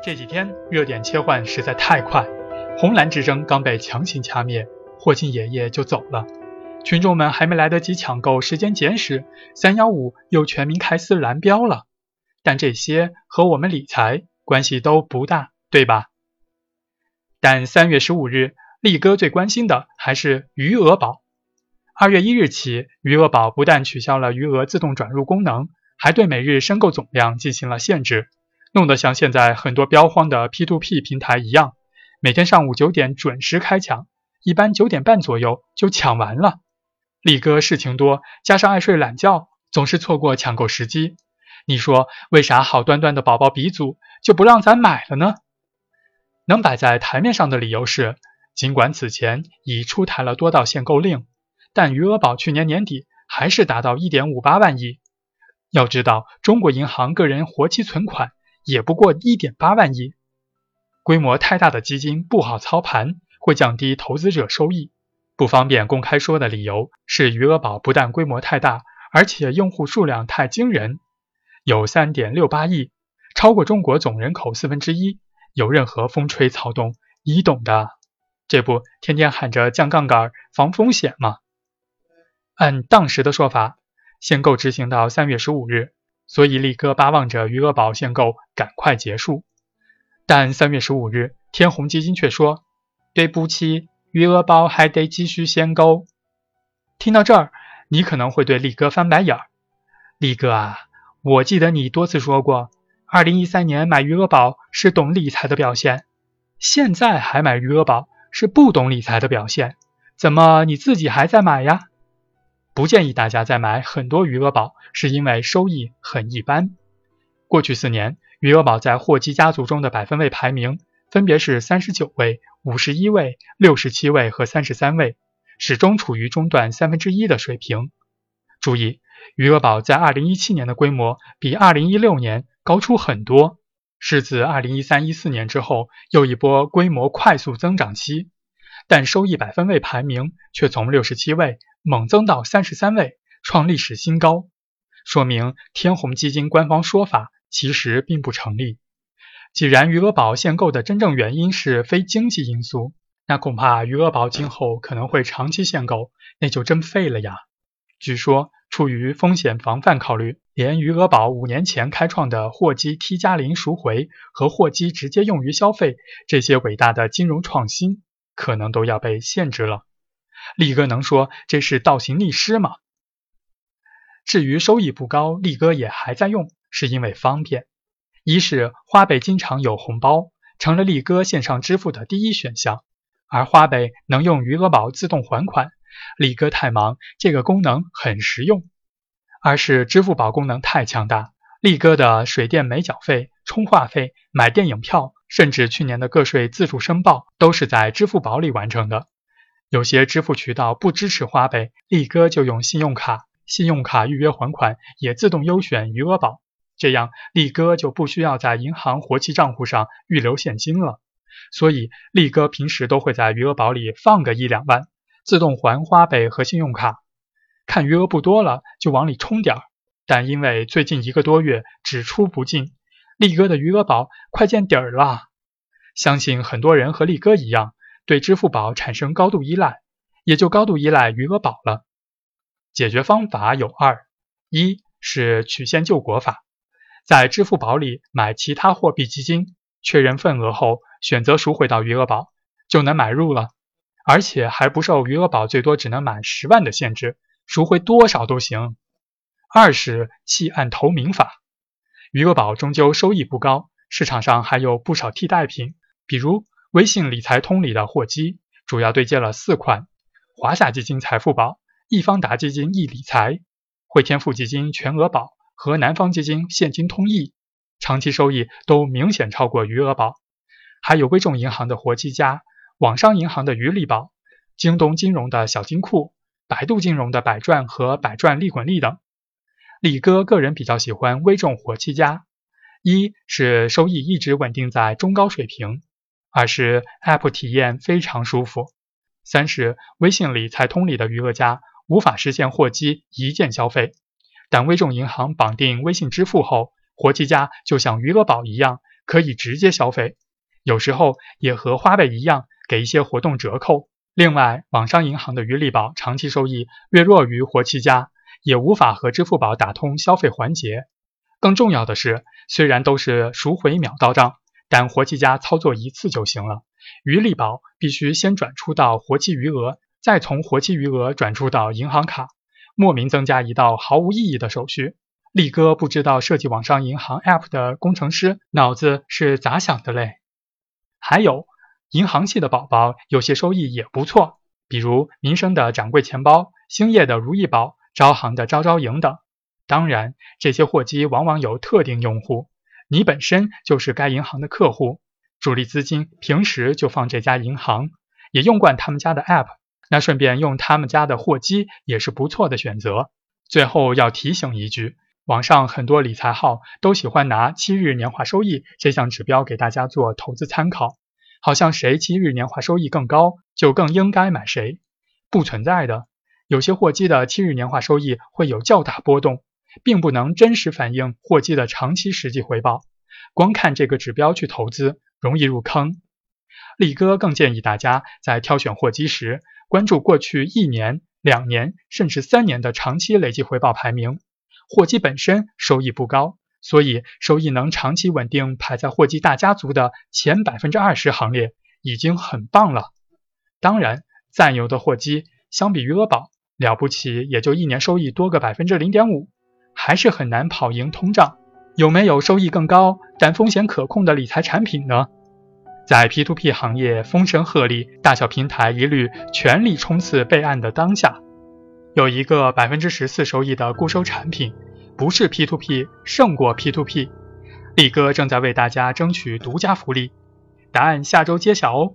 [0.00, 2.24] 这几天热点切换实在太快，
[2.78, 6.24] 红蓝之争刚被强行掐灭，霍金爷爷就走了。
[6.84, 9.24] 群众们还没来得及抢购时间简史，
[9.56, 11.84] 三幺五又全民开撕蓝标了。
[12.44, 16.06] 但这些和我们理财关系都不大，对吧？
[17.40, 21.22] 但三月十五日，力哥最关心的还是余额宝。
[21.94, 28.28] 二月一日起，余额宝不但取消了余额自动转入功能，还对每日申购总量进行了限制，
[28.72, 31.74] 弄得像现在很多标荒的 P2P 平台一样，
[32.20, 34.06] 每天上午九点准时开抢，
[34.42, 36.60] 一般九点半左右就抢完了。
[37.22, 41.16] 力哥事情多，加上爱睡懒觉，总是错过抢购时机。
[41.66, 45.34] 你说为啥好端端的宝宝鼻祖就不让咱买了呢？
[46.46, 48.16] 能摆在台面上的理由是，
[48.54, 51.26] 尽管此前已出台了多道限购令。
[51.74, 54.98] 但余额宝去年年底还是达到一点五八万亿。
[55.70, 58.32] 要知道，中国银行个人活期存款
[58.68, 60.12] 也不过一点八万亿，
[61.02, 64.92] 规模太大的基金不好操盘，会降低投资者收益。
[65.36, 70.98] 不方便公开说的理由是，余额宝不但规模太大，而且用户数量太惊人，
[71.64, 72.90] 有三点六八亿，
[73.34, 75.18] 超过中国总人口四分之一。
[75.54, 77.88] 有任何风吹草动，你懂的。
[78.48, 81.38] 这不，天天喊着降杠杆、防风险吗？
[82.54, 83.78] 按当时的说法，
[84.20, 85.94] 限购执行到三月十五日，
[86.28, 89.42] 所以力哥巴望着余额宝限购赶快结束。
[90.26, 92.62] 但三月十五日，天弘基金却说
[93.14, 96.04] ：“对不起，余额宝还得继续限购。”
[97.00, 97.50] 听到这儿，
[97.88, 99.46] 你可能会对力哥翻白眼儿。
[100.18, 100.78] 力哥啊，
[101.22, 102.70] 我记得你多次说过，
[103.06, 106.04] 二零一三年买余额宝是懂理财的表现，
[106.58, 109.76] 现在还买余额宝是不懂理财的表现，
[110.16, 111.87] 怎么你自己还在买呀？
[112.78, 116.76] 不建议大家再买很多余额宝，是因为收益很一般。
[117.48, 120.78] 过去四年，余额宝在霍基家族中的百分位排名
[121.10, 125.16] 分别是三十九位、五十一位、六十七位和三十三位，
[125.58, 127.90] 始终处于中段三分之一的水平。
[128.60, 129.00] 注意，
[129.34, 133.58] 余额宝在二零一七年的规模比二零一六年高出很多，
[133.98, 138.28] 是自二零一三一四年之后又一波规模快速增长期，
[138.88, 141.58] 但收益百分位排名却从六十七位。
[141.82, 144.48] 猛增到三十三位，创历史新高，
[145.06, 148.78] 说明天弘基金官方说法其实并不成立。
[149.54, 152.92] 既然余额宝限购的真正原因是非经济因素，
[153.26, 156.10] 那恐怕余额宝今后可能会长期限购，
[156.40, 157.36] 那就真废了呀。
[158.00, 165.96] 据说出于风险防范考虑，连余额宝五年前开创的货基 T 加零赎回和货基直接用于消费
[166.26, 168.02] 这些伟大的金融创新，
[168.38, 169.84] 可能都要被限制了。
[170.56, 172.76] 力哥能说这是倒行逆施吗？
[174.24, 177.66] 至于收益不高，力哥也还在用，是因为方便。
[178.22, 182.84] 一是花呗经常有红包，成了力哥线上支付的第一选项，
[183.28, 185.72] 而花呗能用余额宝自动还款，
[186.16, 188.62] 力哥太忙，这个功能很实用。
[189.42, 199.06] 二是支付宝功能太强大，力哥的水电煤缴费、充话费、买电影票，甚至去年的个税自助申报，都是在支付宝里完成的。
[199.68, 206.40] 有些支付渠道不支持花呗，力哥就用信用卡，信用卡预约还款也自动优选余额宝，
[206.78, 211.00] 这样力哥就不需要在银行活期账户上预留现金了。
[211.52, 214.88] 所以力哥平时都会在余额宝里放个一两万，
[215.24, 216.96] 自动还花呗和信用卡。
[217.66, 219.62] 看余额不多了，就往里充点儿。
[220.06, 222.72] 但因为最近一个多月只出不进，
[223.18, 225.24] 力哥的余额宝快见底儿了。
[225.94, 227.74] 相信很多人和力哥一样。
[228.06, 229.82] 对支付宝产生高度依赖，
[230.24, 231.84] 也就高度依赖余额宝了。
[232.72, 234.06] 解决方法有二：
[234.48, 236.42] 一是曲线救国法，
[237.04, 242.32] 在支付宝里买其他货币基金，确认份额后选择赎回到余额宝，
[242.66, 243.50] 就能买入了，
[244.06, 248.78] 而且还不受余额宝最多只能满十万的限制，赎回多少都行。
[249.52, 251.42] 二是弃暗投明法，
[252.12, 255.74] 余额宝终究收益不高，市场上还有不少替代品，
[256.06, 256.46] 比如。
[256.72, 259.86] 微信理财通里的货基主要对接了四款：
[260.36, 261.58] 华夏基金财富宝、
[261.88, 263.40] 易方达基金易理财、
[263.86, 267.32] 汇添富基金全额宝和南方基金现金通易，
[267.80, 270.16] 长期收益都明显超过余额宝。
[270.82, 272.42] 还有微众银行的活基加、
[272.76, 274.12] 网商银行的余利宝、
[274.58, 276.12] 京东金融的小金库、
[276.46, 278.98] 百度金融的百赚和百赚利滚利等。
[279.80, 282.24] 李哥个人比较喜欢微众活期加，
[282.82, 285.82] 一是收益一直稳定在中高水平。
[286.30, 288.66] 二是 App 体验非常舒服，
[289.22, 293.92] 三是微信理财通里的余额加无法实现货基一键消费，
[294.50, 300.16] 但微众银行绑定微信支付后，活期加就像余额宝一样，可以直接消费，
[300.64, 303.88] 有时候也和花呗一样给一些活动折扣。
[304.12, 308.10] 另外，网商银行的余利宝长期收益略弱于活期加，
[308.42, 310.84] 也无法和支付宝打通消费环节。
[311.40, 314.34] 更重要的是，虽然都是赎回秒到账，
[314.68, 316.62] 但活期家操作一次就行了，
[317.04, 322.28] 余利宝必须先转出到活期余额，再从活期余额转出到银行卡，
[322.74, 324.96] 莫名增加一道毫无意义的手续。
[325.32, 330.14] 力哥不知道设计网上银行 App 的工程师脑子是咋想的嘞？
[330.98, 331.46] 还有
[331.90, 339.16] 银行系的宝宝有些收益也不错，比如民生的掌柜钱包、兴业的如意宝、招行的招招赢等。
[339.66, 342.48] 当然，这些货基往往有特定用户，
[342.88, 345.00] 你本身就是该银行的客户，
[345.40, 347.90] 主力资金平时就放这家银行，
[348.30, 349.48] 也用惯他们家的 App，
[349.90, 353.10] 那顺便用他们家的货基也是不错的选择。
[353.48, 354.94] 最后要提醒一句。
[355.24, 360.96] 网上很多理财号都喜欢拿七日年化收益这项指标给大家做投资参考，
[361.42, 364.78] 好像谁七日年化收益更高，就更应该买谁。
[365.30, 366.06] 不存在的，
[366.48, 369.44] 有些货基的七日年化收益会有较大波动，
[369.84, 372.80] 并不能真实反映货基的长期实际回报。
[373.34, 376.00] 光看这个指标去投资，容易入坑。
[376.78, 384.18] 力哥更建议大家在挑选货基时，关注过去一年、两年甚至三年的长期累计回报排名。
[384.70, 391.52] 货基本身收益不高，所以收益能长期稳定排在货基大家族的前百分之二十行列
[391.82, 392.86] 已经很棒了。
[393.60, 394.02] 当然，
[394.32, 399.28] 再牛的货基相比余额宝了不起，也就一年收益多个百分之零点五，
[399.74, 401.36] 还是很难跑赢通胀。
[401.76, 405.06] 有没有收益更高但风险可控的理财产品呢？
[405.86, 411.20] 在 P2P 行业风声鹤唳、大小平台一律全力冲刺备案的当下。
[411.94, 414.52] 有一个百分之十四收益的固收产品，
[414.96, 417.08] 不是 P2P 胜过 P2P，
[417.76, 420.10] 力哥正在为大家争取独家福利，
[420.72, 421.94] 答案下周揭晓哦。